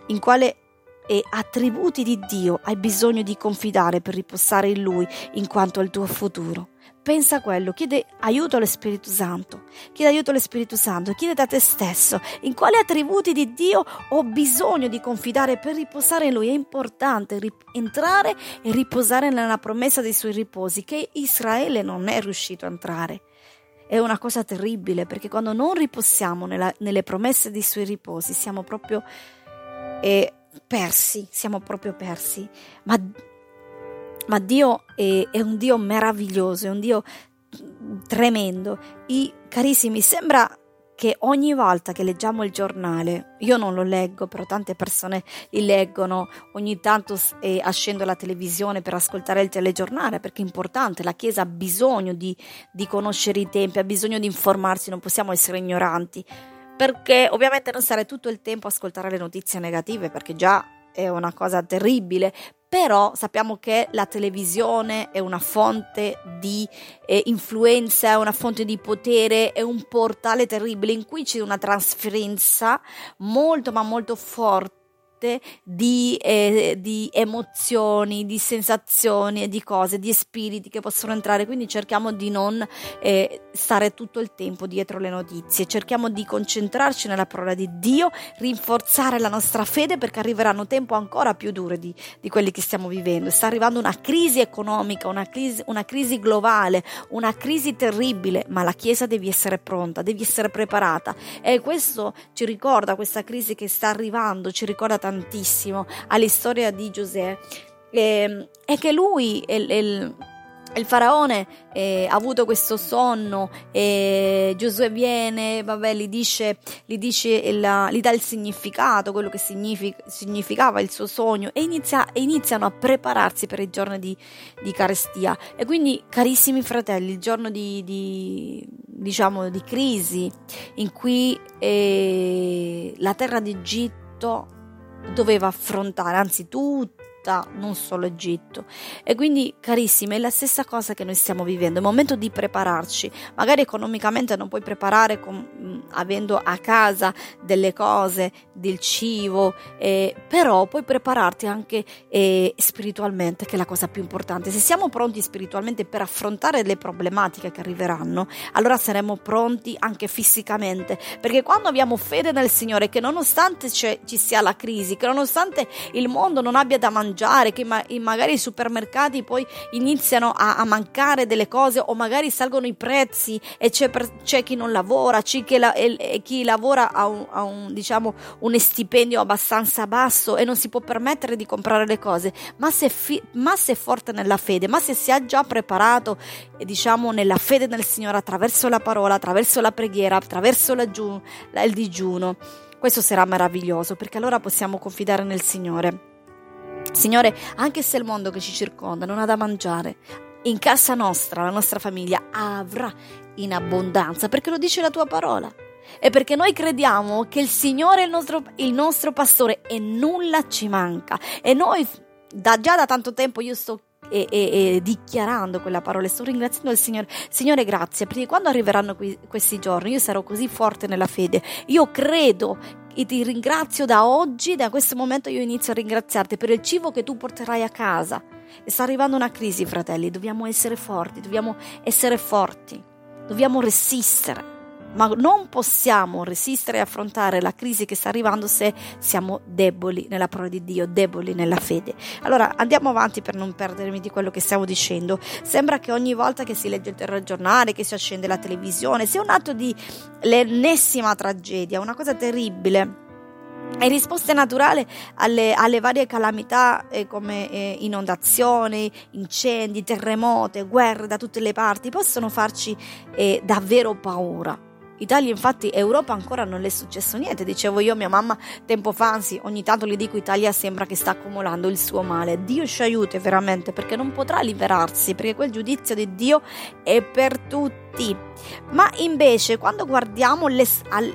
in 0.06 0.18
quale 0.20 0.56
e 1.10 1.24
attributi 1.28 2.04
di 2.04 2.20
Dio 2.20 2.60
hai 2.62 2.76
bisogno 2.76 3.22
di 3.22 3.36
confidare 3.36 4.00
per 4.00 4.14
riposare 4.14 4.68
in 4.68 4.80
Lui 4.80 5.04
in 5.32 5.48
quanto 5.48 5.80
al 5.80 5.90
tuo 5.90 6.06
futuro. 6.06 6.68
Pensa 7.02 7.36
a 7.36 7.40
quello, 7.40 7.72
chiede 7.72 8.06
aiuto 8.20 8.54
allo 8.54 8.66
Spirito 8.66 9.10
Santo, 9.10 9.64
chiede 9.92 10.12
aiuto 10.12 10.30
allo 10.30 10.38
Spirito 10.38 10.76
Santo, 10.76 11.12
chiede 11.14 11.34
da 11.34 11.46
te 11.46 11.58
stesso 11.58 12.20
in 12.42 12.54
quali 12.54 12.76
attributi 12.76 13.32
di 13.32 13.52
Dio 13.54 13.84
ho 14.10 14.22
bisogno 14.22 14.86
di 14.86 15.00
confidare 15.00 15.58
per 15.58 15.74
riposare 15.74 16.26
in 16.26 16.34
Lui. 16.34 16.46
È 16.46 16.52
importante 16.52 17.40
rip- 17.40 17.64
entrare 17.72 18.36
e 18.62 18.70
riposare 18.70 19.30
nella 19.30 19.58
promessa 19.58 20.00
dei 20.00 20.12
suoi 20.12 20.30
riposi 20.30 20.84
che 20.84 21.08
Israele 21.14 21.82
non 21.82 22.06
è 22.06 22.20
riuscito 22.20 22.66
a 22.66 22.68
entrare. 22.68 23.22
È 23.88 23.98
una 23.98 24.18
cosa 24.18 24.44
terribile 24.44 25.06
perché 25.06 25.28
quando 25.28 25.52
non 25.52 25.74
riposiamo 25.74 26.46
nella, 26.46 26.72
nelle 26.78 27.02
promesse 27.02 27.50
dei 27.50 27.62
suoi 27.62 27.84
riposi 27.84 28.32
siamo 28.32 28.62
proprio... 28.62 29.02
Eh, 30.02 30.34
persi, 30.66 31.26
siamo 31.30 31.60
proprio 31.60 31.94
persi. 31.94 32.48
Ma, 32.84 32.98
ma 34.26 34.38
Dio 34.38 34.84
è, 34.94 35.28
è, 35.30 35.40
un 35.40 35.56
Dio 35.56 35.76
meraviglioso, 35.76 36.66
è 36.66 36.70
un 36.70 36.80
Dio 36.80 37.02
tremendo. 38.06 38.78
I, 39.06 39.32
carissimi, 39.48 40.00
sembra 40.00 40.48
che 41.00 41.16
ogni 41.20 41.54
volta 41.54 41.92
che 41.92 42.02
leggiamo 42.02 42.44
il 42.44 42.50
giornale, 42.50 43.36
io 43.38 43.56
non 43.56 43.72
lo 43.72 43.82
leggo, 43.82 44.26
però 44.26 44.44
tante 44.44 44.74
persone 44.74 45.24
li 45.48 45.64
leggono, 45.64 46.28
ogni 46.52 46.78
tanto 46.78 47.18
eh, 47.40 47.58
accendo 47.64 48.04
la 48.04 48.14
televisione 48.14 48.82
per 48.82 48.92
ascoltare 48.92 49.40
il 49.40 49.48
telegiornale 49.48 50.20
perché 50.20 50.42
è 50.42 50.44
importante, 50.44 51.02
la 51.02 51.14
Chiesa 51.14 51.40
ha 51.40 51.46
bisogno 51.46 52.12
di, 52.12 52.36
di 52.70 52.86
conoscere 52.86 53.40
i 53.40 53.48
tempi, 53.48 53.78
ha 53.78 53.84
bisogno 53.84 54.18
di 54.18 54.26
informarsi, 54.26 54.90
non 54.90 55.00
possiamo 55.00 55.32
essere 55.32 55.56
ignoranti 55.56 56.22
perché 56.80 57.28
ovviamente 57.30 57.72
non 57.72 57.82
stare 57.82 58.06
tutto 58.06 58.30
il 58.30 58.40
tempo 58.40 58.66
a 58.66 58.70
ascoltare 58.70 59.10
le 59.10 59.18
notizie 59.18 59.60
negative 59.60 60.08
perché 60.08 60.34
già 60.34 60.64
è 60.94 61.08
una 61.08 61.30
cosa 61.34 61.62
terribile, 61.62 62.32
però 62.66 63.12
sappiamo 63.14 63.58
che 63.58 63.88
la 63.90 64.06
televisione 64.06 65.10
è 65.10 65.18
una 65.18 65.38
fonte 65.38 66.22
di 66.38 66.66
eh, 67.04 67.20
influenza, 67.26 68.12
è 68.12 68.16
una 68.16 68.32
fonte 68.32 68.64
di 68.64 68.78
potere, 68.78 69.52
è 69.52 69.60
un 69.60 69.84
portale 69.90 70.46
terribile 70.46 70.92
in 70.92 71.04
cui 71.04 71.22
c'è 71.22 71.40
una 71.40 71.58
trasferenza 71.58 72.80
molto 73.18 73.72
ma 73.72 73.82
molto 73.82 74.16
forte 74.16 74.79
di, 75.62 76.16
eh, 76.16 76.76
di, 76.78 77.08
emozioni, 77.12 78.24
di 78.24 78.38
sensazioni 78.38 79.42
e 79.42 79.48
di 79.48 79.62
cose, 79.62 79.98
di 79.98 80.12
spiriti 80.12 80.68
che 80.68 80.80
possono 80.80 81.12
entrare. 81.12 81.46
Quindi 81.46 81.68
cerchiamo 81.68 82.12
di 82.12 82.30
non 82.30 82.66
eh, 83.00 83.42
stare 83.52 83.94
tutto 83.94 84.20
il 84.20 84.34
tempo 84.34 84.66
dietro 84.66 84.98
le 84.98 85.10
notizie, 85.10 85.66
cerchiamo 85.66 86.08
di 86.08 86.24
concentrarci 86.24 87.08
nella 87.08 87.26
parola 87.26 87.54
di 87.54 87.68
Dio, 87.72 88.10
rinforzare 88.38 89.18
la 89.18 89.28
nostra 89.28 89.64
fede 89.64 89.98
perché 89.98 90.20
arriveranno 90.20 90.66
tempo 90.66 90.94
ancora 90.94 91.34
più 91.34 91.50
dure 91.52 91.78
di, 91.78 91.94
di 92.20 92.28
quelli 92.28 92.50
che 92.50 92.62
stiamo 92.62 92.88
vivendo. 92.88 93.30
Sta 93.30 93.46
arrivando 93.46 93.78
una 93.78 93.98
crisi 94.00 94.40
economica, 94.40 95.08
una 95.08 95.28
crisi, 95.28 95.62
una 95.66 95.84
crisi 95.84 96.18
globale, 96.18 96.82
una 97.10 97.34
crisi 97.34 97.76
terribile, 97.76 98.44
ma 98.48 98.62
la 98.62 98.72
Chiesa 98.72 99.06
deve 99.06 99.28
essere 99.28 99.58
pronta, 99.58 100.02
devi 100.02 100.22
essere 100.22 100.50
preparata. 100.50 101.14
E 101.42 101.60
questo 101.60 102.14
ci 102.32 102.44
ricorda, 102.44 102.94
questa 102.94 103.24
crisi 103.24 103.54
che 103.54 103.68
sta 103.68 103.88
arrivando, 103.88 104.50
ci 104.50 104.64
ricorda 104.64 104.98
tantissimo 105.10 105.86
alla 106.06 106.28
storia 106.28 106.70
di 106.70 106.90
Giuseppe 106.90 107.68
eh, 107.90 108.48
è 108.64 108.78
che 108.78 108.92
lui 108.92 109.42
è, 109.44 109.66
è, 109.66 110.12
il 110.76 110.84
faraone 110.84 111.46
eh, 111.72 112.06
ha 112.08 112.14
avuto 112.14 112.44
questo 112.44 112.76
sonno 112.76 113.50
e 113.72 114.54
Giosuè 114.56 114.92
viene, 114.92 115.64
vabbè, 115.64 115.94
gli 115.94 116.06
dice, 116.06 116.58
gli, 116.84 116.96
dice 116.96 117.28
il, 117.30 117.88
gli 117.90 118.00
dà 118.00 118.12
il 118.12 118.20
significato, 118.20 119.10
quello 119.10 119.28
che 119.28 119.38
signific, 119.38 119.96
significava 120.06 120.80
il 120.80 120.90
suo 120.90 121.06
sogno 121.06 121.50
e, 121.52 121.62
inizia, 121.62 122.06
iniziano 122.12 122.66
a 122.66 122.70
prepararsi 122.70 123.48
per 123.48 123.58
il 123.58 123.70
giorno 123.70 123.98
di, 123.98 124.16
di, 124.62 124.70
carestia. 124.70 125.36
E 125.56 125.64
quindi, 125.64 126.04
carissimi 126.08 126.62
fratelli, 126.62 127.10
il 127.10 127.18
giorno 127.18 127.50
di, 127.50 127.82
di 127.82 128.64
diciamo, 128.86 129.48
di 129.48 129.62
crisi 129.64 130.30
in 130.74 130.92
cui 130.92 131.38
eh, 131.58 132.94
la 132.98 133.14
terra 133.14 133.40
d'Egitto 133.40 134.58
doveva 135.14 135.46
affrontare, 135.48 136.16
anzi 136.16 136.48
tutta, 137.20 137.46
non 137.52 137.74
solo 137.74 138.06
Egitto. 138.06 138.64
E 139.04 139.14
quindi, 139.14 139.54
carissimi, 139.60 140.16
è 140.16 140.18
la 140.18 140.30
stessa 140.30 140.64
cosa 140.64 140.94
che 140.94 141.04
noi 141.04 141.14
stiamo 141.14 141.44
vivendo, 141.44 141.78
è 141.78 141.82
il 141.82 141.86
momento 141.86 142.16
di 142.16 142.30
prepararci. 142.30 143.10
Magari 143.36 143.60
economicamente 143.62 144.36
non 144.36 144.48
puoi 144.48 144.62
preparare 144.62 145.20
con, 145.20 145.84
avendo 145.90 146.40
a 146.42 146.56
casa 146.58 147.12
delle 147.42 147.72
cose, 147.72 148.32
del 148.52 148.78
cibo, 148.78 149.54
eh, 149.78 150.14
però 150.28 150.66
puoi 150.66 150.82
prepararti 150.82 151.46
anche 151.46 151.84
eh, 152.08 152.54
spiritualmente, 152.56 153.44
che 153.44 153.54
è 153.54 153.58
la 153.58 153.66
cosa 153.66 153.88
più 153.88 154.02
importante. 154.02 154.50
Se 154.50 154.58
siamo 154.58 154.88
pronti 154.88 155.20
spiritualmente 155.20 155.84
per 155.84 156.02
affrontare 156.02 156.62
le 156.62 156.76
problematiche 156.76 157.50
che 157.50 157.60
arriveranno, 157.60 158.26
allora 158.52 158.76
saremo 158.76 159.16
pronti 159.16 159.76
anche 159.78 160.08
fisicamente, 160.08 160.98
perché 161.20 161.42
quando 161.42 161.68
abbiamo 161.68 161.96
fede 161.96 162.32
nel 162.32 162.48
Signore, 162.48 162.88
che 162.88 163.00
nonostante 163.00 163.70
ci 163.70 163.98
sia 164.16 164.40
la 164.40 164.56
crisi, 164.56 164.96
che 164.96 165.06
nonostante 165.06 165.68
il 165.92 166.08
mondo 166.08 166.40
non 166.40 166.56
abbia 166.56 166.78
da 166.78 166.90
mangiare, 166.90 167.09
mangiare, 167.10 167.52
che 167.52 167.64
ma- 167.64 167.84
magari 168.00 168.34
i 168.34 168.38
supermercati 168.38 169.22
poi 169.22 169.46
iniziano 169.72 170.30
a, 170.30 170.56
a, 170.56 170.64
mancare 170.64 171.26
delle 171.26 171.48
cose 171.48 171.82
o 171.84 171.94
magari 171.94 172.30
salgono 172.30 172.66
i 172.66 172.74
prezzi 172.74 173.40
e 173.58 173.70
c'è, 173.70 173.90
per, 173.90 174.22
c'è 174.22 174.42
chi 174.42 174.54
non 174.54 174.72
lavora, 174.72 175.20
c'è 175.22 175.44
chi, 175.44 175.58
la, 175.58 175.72
e, 175.72 176.20
chi 176.22 176.44
lavora 176.44 176.92
ha, 176.92 177.06
un, 177.06 177.26
ha 177.30 177.42
un, 177.42 177.72
diciamo, 177.72 178.14
un 178.40 178.58
stipendio 178.58 179.20
abbastanza 179.20 179.86
basso 179.86 180.36
e 180.36 180.44
non 180.44 180.56
si 180.56 180.68
può 180.68 180.80
permettere 180.80 181.36
di 181.36 181.46
comprare 181.46 181.86
le 181.86 181.98
cose, 181.98 182.32
ma 182.56 182.70
se, 182.70 182.88
fi- 182.88 183.22
ma 183.32 183.56
se 183.56 183.72
è 183.72 183.76
forte 183.76 184.12
nella 184.12 184.36
fede, 184.36 184.68
ma 184.68 184.78
se 184.78 184.94
si 184.94 185.10
è 185.10 185.24
già 185.24 185.42
preparato, 185.42 186.16
diciamo, 186.58 187.10
nella 187.10 187.36
fede 187.36 187.66
nel 187.66 187.84
Signore 187.84 188.16
attraverso 188.16 188.68
la 188.68 188.80
parola, 188.80 189.14
attraverso 189.14 189.60
la 189.60 189.72
preghiera, 189.72 190.16
attraverso 190.16 190.74
la 190.74 190.90
giu- 190.90 191.20
il 191.52 191.72
digiuno, 191.72 192.36
questo 192.78 193.02
sarà 193.02 193.24
meraviglioso 193.26 193.94
perché 193.94 194.16
allora 194.16 194.40
possiamo 194.40 194.78
confidare 194.78 195.22
nel 195.22 195.42
Signore. 195.42 196.09
Signore, 196.92 197.34
anche 197.56 197.82
se 197.82 197.96
il 197.96 198.04
mondo 198.04 198.30
che 198.30 198.40
ci 198.40 198.52
circonda 198.52 199.06
non 199.06 199.18
ha 199.18 199.24
da 199.24 199.36
mangiare, 199.36 199.96
in 200.42 200.58
casa 200.58 200.94
nostra, 200.94 201.44
la 201.44 201.50
nostra 201.50 201.78
famiglia 201.78 202.28
avrà 202.32 202.92
in 203.36 203.52
abbondanza, 203.52 204.28
perché 204.28 204.50
lo 204.50 204.58
dice 204.58 204.80
la 204.80 204.90
tua 204.90 205.06
parola. 205.06 205.52
E 205.98 206.10
perché 206.10 206.36
noi 206.36 206.52
crediamo 206.52 207.26
che 207.28 207.40
il 207.40 207.48
Signore 207.48 208.02
è 208.02 208.04
il 208.04 208.10
nostro, 208.10 208.42
il 208.56 208.72
nostro 208.72 209.12
pastore 209.12 209.62
e 209.62 209.78
nulla 209.78 210.46
ci 210.48 210.68
manca. 210.68 211.18
E 211.42 211.52
noi 211.54 211.86
da, 212.32 212.60
già 212.60 212.76
da 212.76 212.86
tanto 212.86 213.12
tempo 213.12 213.40
io 213.40 213.54
sto 213.54 213.80
e, 214.10 214.26
e, 214.30 214.74
e, 214.74 214.80
dichiarando 214.82 215.60
quella 215.60 215.80
parola, 215.80 216.06
sto 216.08 216.24
ringraziando 216.24 216.70
il 216.70 216.76
Signore. 216.76 217.08
Signore, 217.30 217.64
grazie, 217.64 218.06
perché 218.06 218.26
quando 218.26 218.48
arriveranno 218.48 218.94
qui, 218.94 219.18
questi 219.28 219.58
giorni 219.58 219.92
io 219.92 219.98
sarò 219.98 220.22
così 220.22 220.48
forte 220.48 220.86
nella 220.86 221.06
fede. 221.06 221.42
Io 221.66 221.90
credo 221.90 222.58
e 222.94 223.06
ti 223.06 223.22
ringrazio 223.22 223.86
da 223.86 224.06
oggi, 224.06 224.56
da 224.56 224.68
questo 224.68 224.96
momento 224.96 225.30
io 225.30 225.40
inizio 225.40 225.72
a 225.72 225.76
ringraziarti 225.76 226.36
per 226.36 226.50
il 226.50 226.60
cibo 226.60 226.90
che 226.90 227.02
tu 227.02 227.16
porterai 227.16 227.62
a 227.62 227.68
casa. 227.68 228.22
E 228.64 228.70
sta 228.70 228.82
arrivando 228.82 229.16
una 229.16 229.30
crisi, 229.30 229.64
fratelli, 229.64 230.10
dobbiamo 230.10 230.44
essere 230.44 230.76
forti, 230.76 231.20
dobbiamo 231.20 231.56
essere 231.84 232.18
forti, 232.18 232.82
dobbiamo 233.26 233.60
resistere 233.60 234.58
ma 234.94 235.08
non 235.16 235.48
possiamo 235.48 236.24
resistere 236.24 236.78
e 236.78 236.80
affrontare 236.80 237.40
la 237.40 237.54
crisi 237.54 237.84
che 237.84 237.94
sta 237.94 238.08
arrivando 238.08 238.46
se 238.46 238.72
siamo 238.98 239.40
deboli 239.44 240.06
nella 240.08 240.28
parola 240.28 240.48
di 240.48 240.64
Dio, 240.64 240.86
deboli 240.86 241.34
nella 241.34 241.56
fede. 241.56 241.94
Allora 242.22 242.54
andiamo 242.56 242.88
avanti 242.88 243.22
per 243.22 243.34
non 243.34 243.54
perdermi 243.54 244.00
di 244.00 244.10
quello 244.10 244.30
che 244.30 244.40
stiamo 244.40 244.64
dicendo. 244.64 245.18
Sembra 245.42 245.78
che 245.78 245.92
ogni 245.92 246.14
volta 246.14 246.44
che 246.44 246.54
si 246.54 246.68
legge 246.68 246.90
il 246.90 246.96
telegiornale, 246.96 247.72
che 247.72 247.84
si 247.84 247.94
accende 247.94 248.26
la 248.26 248.38
televisione, 248.38 249.06
sia 249.06 249.20
un 249.20 249.30
atto 249.30 249.52
di 249.52 249.74
l'ennesima 250.22 251.14
tragedia, 251.14 251.80
una 251.80 251.94
cosa 251.94 252.14
terribile. 252.14 253.08
E 253.78 253.88
risposte 253.88 254.32
naturali 254.32 254.84
alle, 255.14 255.54
alle, 255.54 255.78
varie 255.78 256.04
calamità 256.04 256.88
eh, 256.88 257.06
come 257.06 257.48
eh, 257.50 257.76
inondazioni, 257.80 258.90
incendi, 259.12 259.84
terremoti, 259.84 260.60
guerre 260.62 261.06
da 261.06 261.16
tutte 261.16 261.38
le 261.38 261.52
parti 261.52 261.88
possono 261.88 262.28
farci 262.28 262.76
eh, 263.14 263.40
davvero 263.44 263.94
paura. 263.94 264.69
Italia 265.00 265.30
infatti 265.30 265.70
Europa 265.70 266.12
ancora 266.12 266.44
non 266.44 266.60
le 266.60 266.68
è 266.68 266.70
successo 266.70 267.18
niente, 267.18 267.44
dicevo 267.44 267.80
io 267.80 267.92
a 267.92 267.96
mia 267.96 268.08
mamma 268.08 268.36
tempo 268.64 268.92
fa, 268.92 269.12
anzi 269.12 269.40
ogni 269.44 269.62
tanto 269.62 269.86
le 269.86 269.96
dico 269.96 270.16
Italia 270.16 270.52
sembra 270.52 270.86
che 270.86 270.94
sta 270.94 271.10
accumulando 271.10 271.68
il 271.68 271.78
suo 271.78 272.02
male, 272.02 272.44
Dio 272.44 272.66
ci 272.66 272.82
aiuti 272.82 273.18
veramente 273.18 273.72
perché 273.72 273.96
non 273.96 274.12
potrà 274.12 274.40
liberarsi, 274.40 275.14
perché 275.14 275.34
quel 275.34 275.50
giudizio 275.50 275.94
di 275.94 276.14
Dio 276.14 276.42
è 276.82 277.02
per 277.02 277.38
tutti 277.38 277.89
tutti. 277.90 278.16
Ma 278.70 278.88
invece 278.98 279.58
quando 279.58 279.84
guardiamo 279.84 280.46
le, 280.48 280.64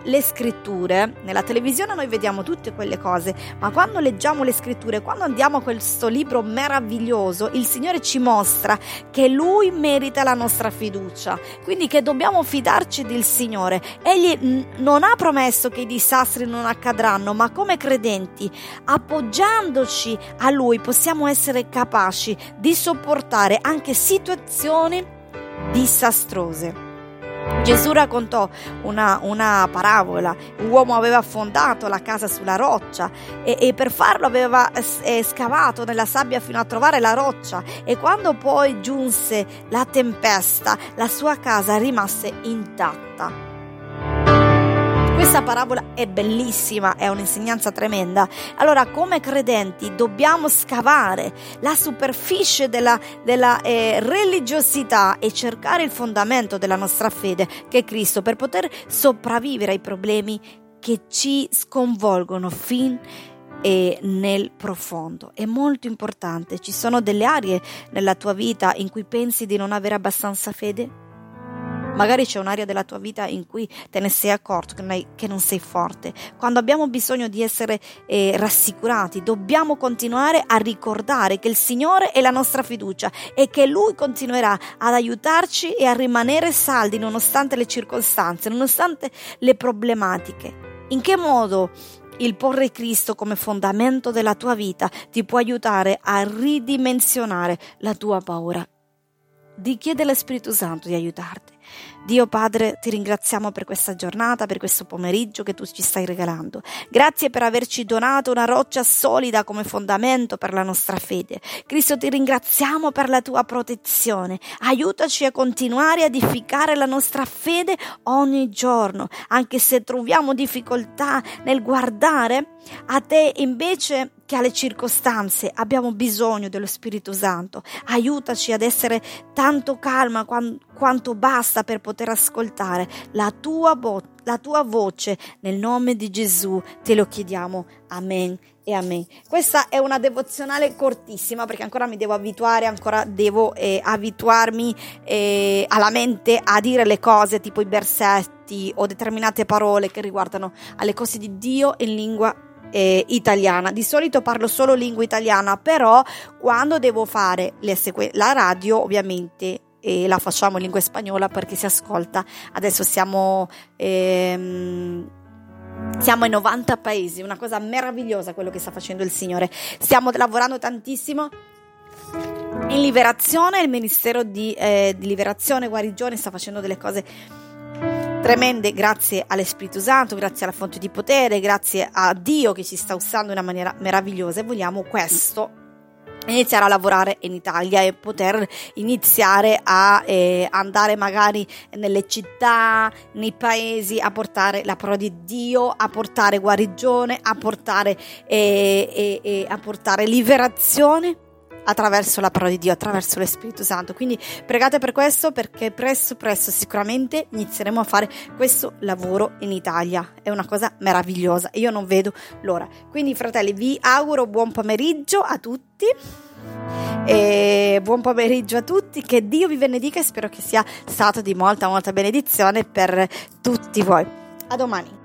le, 0.03 0.21
scritture, 0.21 1.15
nella 1.23 1.41
televisione 1.41 1.95
noi 1.95 2.07
vediamo 2.07 2.43
tutte 2.43 2.73
quelle 2.73 2.99
cose, 2.99 3.33
ma 3.59 3.71
quando 3.71 3.99
leggiamo 3.99 4.43
le 4.43 4.53
scritture, 4.53 5.01
quando 5.01 5.23
andiamo 5.23 5.57
a 5.57 5.61
questo 5.61 6.07
libro 6.07 6.41
meraviglioso, 6.41 7.49
il 7.53 7.65
Signore 7.65 8.01
ci 8.01 8.19
mostra 8.19 8.77
che 9.09 9.27
Lui 9.27 9.71
merita 9.71 10.23
la 10.23 10.33
nostra 10.33 10.69
fiducia, 10.69 11.39
quindi 11.63 11.87
che 11.87 12.01
dobbiamo 12.01 12.43
fidarci 12.43 13.03
del 13.03 13.23
Signore. 13.23 13.81
Egli 14.03 14.65
non 14.77 15.03
ha 15.03 15.15
promesso 15.15 15.69
che 15.69 15.81
i 15.81 15.85
disastri 15.85 16.45
non 16.45 16.65
accadranno, 16.65 17.33
ma 17.33 17.51
come 17.51 17.77
credenti, 17.77 18.49
appoggiandoci 18.83 20.17
a 20.39 20.51
Lui, 20.51 20.79
possiamo 20.79 21.27
essere 21.27 21.69
capaci 21.69 22.37
di 22.57 22.75
sopportare 22.75 23.57
anche 23.61 23.93
situazioni 23.93 25.14
disastrose. 25.71 26.93
Gesù 27.61 27.91
raccontò 27.91 28.49
una, 28.83 29.19
una, 29.21 29.67
parabola, 29.71 30.35
un 30.59 30.69
uomo 30.69 30.95
aveva 30.95 31.17
affondato 31.17 31.87
la 31.87 32.01
casa 32.01 32.27
sulla 32.27 32.55
roccia 32.55 33.11
e, 33.43 33.57
e 33.59 33.73
per 33.73 33.91
farlo 33.91 34.25
aveva 34.25 34.71
eh, 34.71 35.23
scavato 35.23 35.85
nella 35.85 36.05
sabbia 36.05 36.39
fino 36.39 36.59
a 36.59 36.65
trovare 36.65 36.99
la 36.99 37.13
roccia 37.13 37.63
e 37.83 37.97
quando 37.97 38.33
poi 38.33 38.81
giunse 38.81 39.45
la 39.69 39.85
tempesta 39.85 40.75
la 40.95 41.07
sua 41.07 41.37
casa 41.37 41.77
rimase 41.77 42.33
intatta. 42.43 43.54
Questa 45.35 45.53
parabola 45.53 45.83
è 45.95 46.07
bellissima, 46.07 46.95
è 46.95 47.09
un'insegnanza 47.09 47.69
tremenda. 47.73 48.25
Allora, 48.55 48.89
come 48.89 49.19
credenti, 49.19 49.93
dobbiamo 49.93 50.47
scavare 50.47 51.33
la 51.59 51.75
superficie 51.75 52.69
della, 52.69 52.97
della 53.25 53.59
eh, 53.59 53.99
religiosità 53.99 55.19
e 55.19 55.33
cercare 55.33 55.83
il 55.83 55.91
fondamento 55.91 56.57
della 56.57 56.77
nostra 56.77 57.09
fede, 57.09 57.49
che 57.67 57.79
è 57.79 57.83
Cristo, 57.83 58.21
per 58.21 58.37
poter 58.37 58.69
sopravvivere 58.87 59.73
ai 59.73 59.79
problemi 59.81 60.39
che 60.79 61.01
ci 61.09 61.49
sconvolgono 61.51 62.49
fin 62.49 62.97
e 63.61 63.99
nel 64.03 64.51
profondo. 64.55 65.31
È 65.33 65.43
molto 65.43 65.87
importante. 65.87 66.59
Ci 66.59 66.71
sono 66.71 67.01
delle 67.01 67.25
aree 67.25 67.61
nella 67.91 68.15
tua 68.15 68.31
vita 68.31 68.73
in 68.77 68.89
cui 68.89 69.03
pensi 69.03 69.45
di 69.45 69.57
non 69.57 69.73
avere 69.73 69.95
abbastanza 69.95 70.53
fede? 70.53 71.03
Magari 71.95 72.25
c'è 72.25 72.39
un'area 72.39 72.65
della 72.65 72.83
tua 72.83 72.97
vita 72.97 73.25
in 73.25 73.47
cui 73.47 73.69
te 73.89 74.01
ne 74.01 74.09
sei 74.09 74.29
accorto 74.29 74.75
che 74.75 75.27
non, 75.27 75.39
sei 75.39 75.59
forte. 75.59 76.13
Quando 76.37 76.59
abbiamo 76.59 76.89
bisogno 76.89 77.29
di 77.29 77.41
essere 77.41 77.79
eh, 78.05 78.33
rassicurati, 78.35 79.23
dobbiamo 79.23 79.77
continuare 79.77 80.43
a 80.45 80.57
ricordare 80.57 81.39
che 81.39 81.47
il 81.47 81.55
Signore 81.55 82.11
è 82.11 82.19
la 82.19 82.31
nostra 82.31 82.63
fiducia 82.63 83.09
e 83.33 83.49
che 83.49 83.65
Lui 83.65 83.95
continuerà 83.95 84.59
ad 84.77 84.93
aiutarci 84.93 85.71
e 85.71 85.85
a 85.85 85.93
rimanere 85.93 86.51
saldi 86.51 86.97
nonostante 86.97 87.55
le 87.55 87.65
circostanze, 87.65 88.49
nonostante 88.49 89.09
le 89.39 89.55
problematiche. 89.55 90.53
In 90.89 90.99
che 90.99 91.15
modo 91.15 91.71
il 92.17 92.35
porre 92.35 92.71
Cristo 92.71 93.15
come 93.15 93.37
fondamento 93.37 94.11
della 94.11 94.35
tua 94.35 94.53
vita 94.53 94.91
ti 95.09 95.23
può 95.23 95.37
aiutare 95.37 95.97
a 96.01 96.23
ridimensionare 96.23 97.57
la 97.79 97.95
tua 97.95 98.19
paura? 98.19 98.67
Di 99.55 99.77
chiede 99.77 100.03
allo 100.03 100.13
Spirito 100.13 100.51
Santo 100.51 100.89
di 100.89 100.93
aiutarti. 100.93 101.54
Dio 102.05 102.27
Padre, 102.27 102.77
ti 102.79 102.91
ringraziamo 102.91 103.51
per 103.51 103.63
questa 103.63 103.95
giornata, 103.95 104.45
per 104.45 104.59
questo 104.59 104.85
pomeriggio 104.85 105.41
che 105.41 105.55
tu 105.55 105.65
ci 105.65 105.81
stai 105.81 106.05
regalando. 106.05 106.61
Grazie 106.87 107.31
per 107.31 107.41
averci 107.41 107.83
donato 107.83 108.29
una 108.29 108.45
roccia 108.45 108.83
solida 108.83 109.43
come 109.43 109.63
fondamento 109.63 110.37
per 110.37 110.53
la 110.53 110.61
nostra 110.61 110.97
fede. 110.97 111.41
Cristo, 111.65 111.97
ti 111.97 112.07
ringraziamo 112.07 112.91
per 112.91 113.09
la 113.09 113.23
tua 113.23 113.43
protezione. 113.43 114.37
Aiutaci 114.59 115.25
a 115.25 115.31
continuare 115.31 116.03
a 116.03 116.05
edificare 116.05 116.75
la 116.75 116.85
nostra 116.85 117.25
fede 117.25 117.75
ogni 118.03 118.49
giorno, 118.49 119.07
anche 119.29 119.57
se 119.57 119.83
troviamo 119.83 120.35
difficoltà 120.35 121.23
nel 121.43 121.63
guardare 121.63 122.49
a 122.85 123.01
te 123.01 123.33
invece 123.37 124.11
che 124.25 124.35
alle 124.35 124.51
circostanze 124.51 125.51
abbiamo 125.53 125.93
bisogno 125.93 126.49
dello 126.49 126.65
Spirito 126.65 127.13
Santo. 127.13 127.61
Aiutaci 127.85 128.51
ad 128.51 128.61
essere 128.61 129.01
tanto 129.33 129.77
calma 129.77 130.25
quanto 130.25 131.15
basta 131.15 131.63
per 131.63 131.79
poter 131.79 132.09
ascoltare 132.09 132.87
la 133.11 133.31
tua, 133.31 133.75
vo- 133.75 134.01
la 134.23 134.37
tua 134.37 134.63
voce. 134.63 135.17
Nel 135.41 135.57
nome 135.57 135.95
di 135.95 136.09
Gesù 136.09 136.61
te 136.83 136.95
lo 136.95 137.05
chiediamo. 137.05 137.65
Amen 137.89 138.37
e 138.63 138.73
amen. 138.73 139.05
Questa 139.29 139.69
è 139.69 139.77
una 139.77 139.99
devozionale 139.99 140.75
cortissima 140.75 141.45
perché 141.45 141.63
ancora 141.63 141.85
mi 141.85 141.97
devo 141.97 142.13
abituare, 142.13 142.65
ancora 142.65 143.05
devo 143.05 143.53
eh, 143.53 143.79
abituarmi 143.81 144.75
eh, 145.03 145.65
alla 145.67 145.91
mente 145.91 146.41
a 146.43 146.59
dire 146.59 146.83
le 146.83 146.99
cose 146.99 147.39
tipo 147.39 147.61
i 147.61 147.65
versetti 147.65 148.73
o 148.75 148.87
determinate 148.87 149.45
parole 149.45 149.91
che 149.91 150.01
riguardano 150.01 150.51
alle 150.77 150.93
cose 150.93 151.19
di 151.19 151.37
Dio 151.37 151.75
in 151.77 151.93
lingua 151.93 152.44
eh, 152.71 153.03
italiana. 153.07 153.71
Di 153.71 153.83
solito 153.83 154.21
parlo 154.21 154.47
solo 154.47 154.73
lingua 154.73 155.03
italiana, 155.03 155.57
però 155.57 156.03
quando 156.39 156.79
devo 156.79 157.05
fare 157.05 157.53
sequ- 157.75 158.13
la 158.13 158.33
radio, 158.33 158.81
ovviamente 158.81 159.61
e 159.85 160.07
la 160.07 160.17
facciamo 160.17 160.55
in 160.55 160.63
lingua 160.63 160.79
spagnola 160.79 161.27
perché 161.27 161.55
si 161.55 161.67
ascolta. 161.67 162.25
Adesso 162.53 162.83
siamo, 162.83 163.47
ehm, 163.75 165.07
siamo 165.99 166.25
in 166.25 166.31
90 166.31 166.77
paesi, 166.77 167.21
una 167.21 167.37
cosa 167.37 167.59
meravigliosa 167.59 168.33
quello 168.33 168.49
che 168.49 168.57
sta 168.57 168.71
facendo 168.71 169.03
il 169.03 169.11
Signore. 169.11 169.47
Stiamo 169.51 170.09
lavorando 170.11 170.57
tantissimo. 170.57 171.29
In 172.69 172.81
liberazione, 172.81 173.61
il 173.61 173.69
Ministero 173.69 174.23
di, 174.23 174.53
eh, 174.53 174.95
di 174.97 175.05
Liberazione 175.05 175.65
e 175.65 175.69
Guarigione 175.69 176.17
sta 176.17 176.31
facendo 176.31 176.61
delle 176.61 176.77
cose 176.77 177.03
tremende 178.25 178.73
grazie 178.73 179.23
all'Espirito 179.27 179.79
Santo, 179.79 180.15
grazie 180.15 180.47
alla 180.47 180.55
fonte 180.55 180.79
di 180.79 180.89
potere, 180.89 181.39
grazie 181.39 181.87
a 181.91 182.11
Dio 182.15 182.53
che 182.53 182.63
ci 182.63 182.75
sta 182.75 182.95
usando 182.95 183.27
in 183.27 183.37
una 183.37 183.43
maniera 183.43 183.75
meravigliosa 183.77 184.39
e 184.39 184.43
vogliamo 184.43 184.81
questo 184.81 185.51
iniziare 186.25 186.65
a 186.65 186.67
lavorare 186.67 187.17
in 187.19 187.33
Italia 187.33 187.83
e 187.83 187.93
poter 187.93 188.43
iniziare 188.75 189.59
a 189.63 190.01
eh, 190.07 190.47
andare 190.49 190.95
magari 190.95 191.45
nelle 191.77 192.07
città, 192.07 192.91
nei 193.11 193.31
paesi 193.31 193.99
a 193.99 194.09
portare 194.09 194.63
la 194.65 194.75
parola 194.75 194.97
di 194.97 195.13
Dio, 195.23 195.69
a 195.69 195.87
portare 195.87 196.39
guarigione, 196.39 197.19
a 197.21 197.35
portare, 197.35 197.95
eh, 198.25 199.21
eh, 199.21 199.45
a 199.47 199.57
portare 199.59 200.07
liberazione 200.07 201.24
attraverso 201.65 202.21
la 202.21 202.31
parola 202.31 202.51
di 202.51 202.57
Dio, 202.57 202.71
attraverso 202.71 203.19
lo 203.19 203.25
Spirito 203.25 203.63
Santo. 203.63 203.93
Quindi 203.93 204.17
pregate 204.45 204.79
per 204.79 204.91
questo 204.91 205.31
perché 205.31 205.71
presto, 205.71 206.15
presto 206.15 206.51
sicuramente 206.51 207.27
inizieremo 207.31 207.79
a 207.79 207.83
fare 207.83 208.09
questo 208.35 208.73
lavoro 208.79 209.33
in 209.39 209.51
Italia. 209.51 210.13
È 210.21 210.29
una 210.29 210.45
cosa 210.45 210.73
meravigliosa. 210.79 211.49
Io 211.53 211.71
non 211.71 211.85
vedo 211.85 212.13
l'ora. 212.41 212.67
Quindi 212.89 213.13
fratelli, 213.15 213.53
vi 213.53 213.77
auguro 213.81 214.27
buon 214.27 214.51
pomeriggio 214.51 215.19
a 215.19 215.37
tutti. 215.37 215.85
E 217.07 217.79
buon 217.83 218.01
pomeriggio 218.01 218.57
a 218.57 218.61
tutti, 218.63 219.01
che 219.03 219.27
Dio 219.27 219.47
vi 219.47 219.57
benedica 219.57 219.99
e 219.99 220.03
spero 220.03 220.27
che 220.27 220.41
sia 220.41 220.65
stato 220.85 221.21
di 221.21 221.35
molta 221.35 221.67
molta 221.67 221.93
benedizione 221.93 222.63
per 222.63 223.07
tutti 223.41 223.81
voi. 223.83 224.05
A 224.47 224.55
domani. 224.55 225.04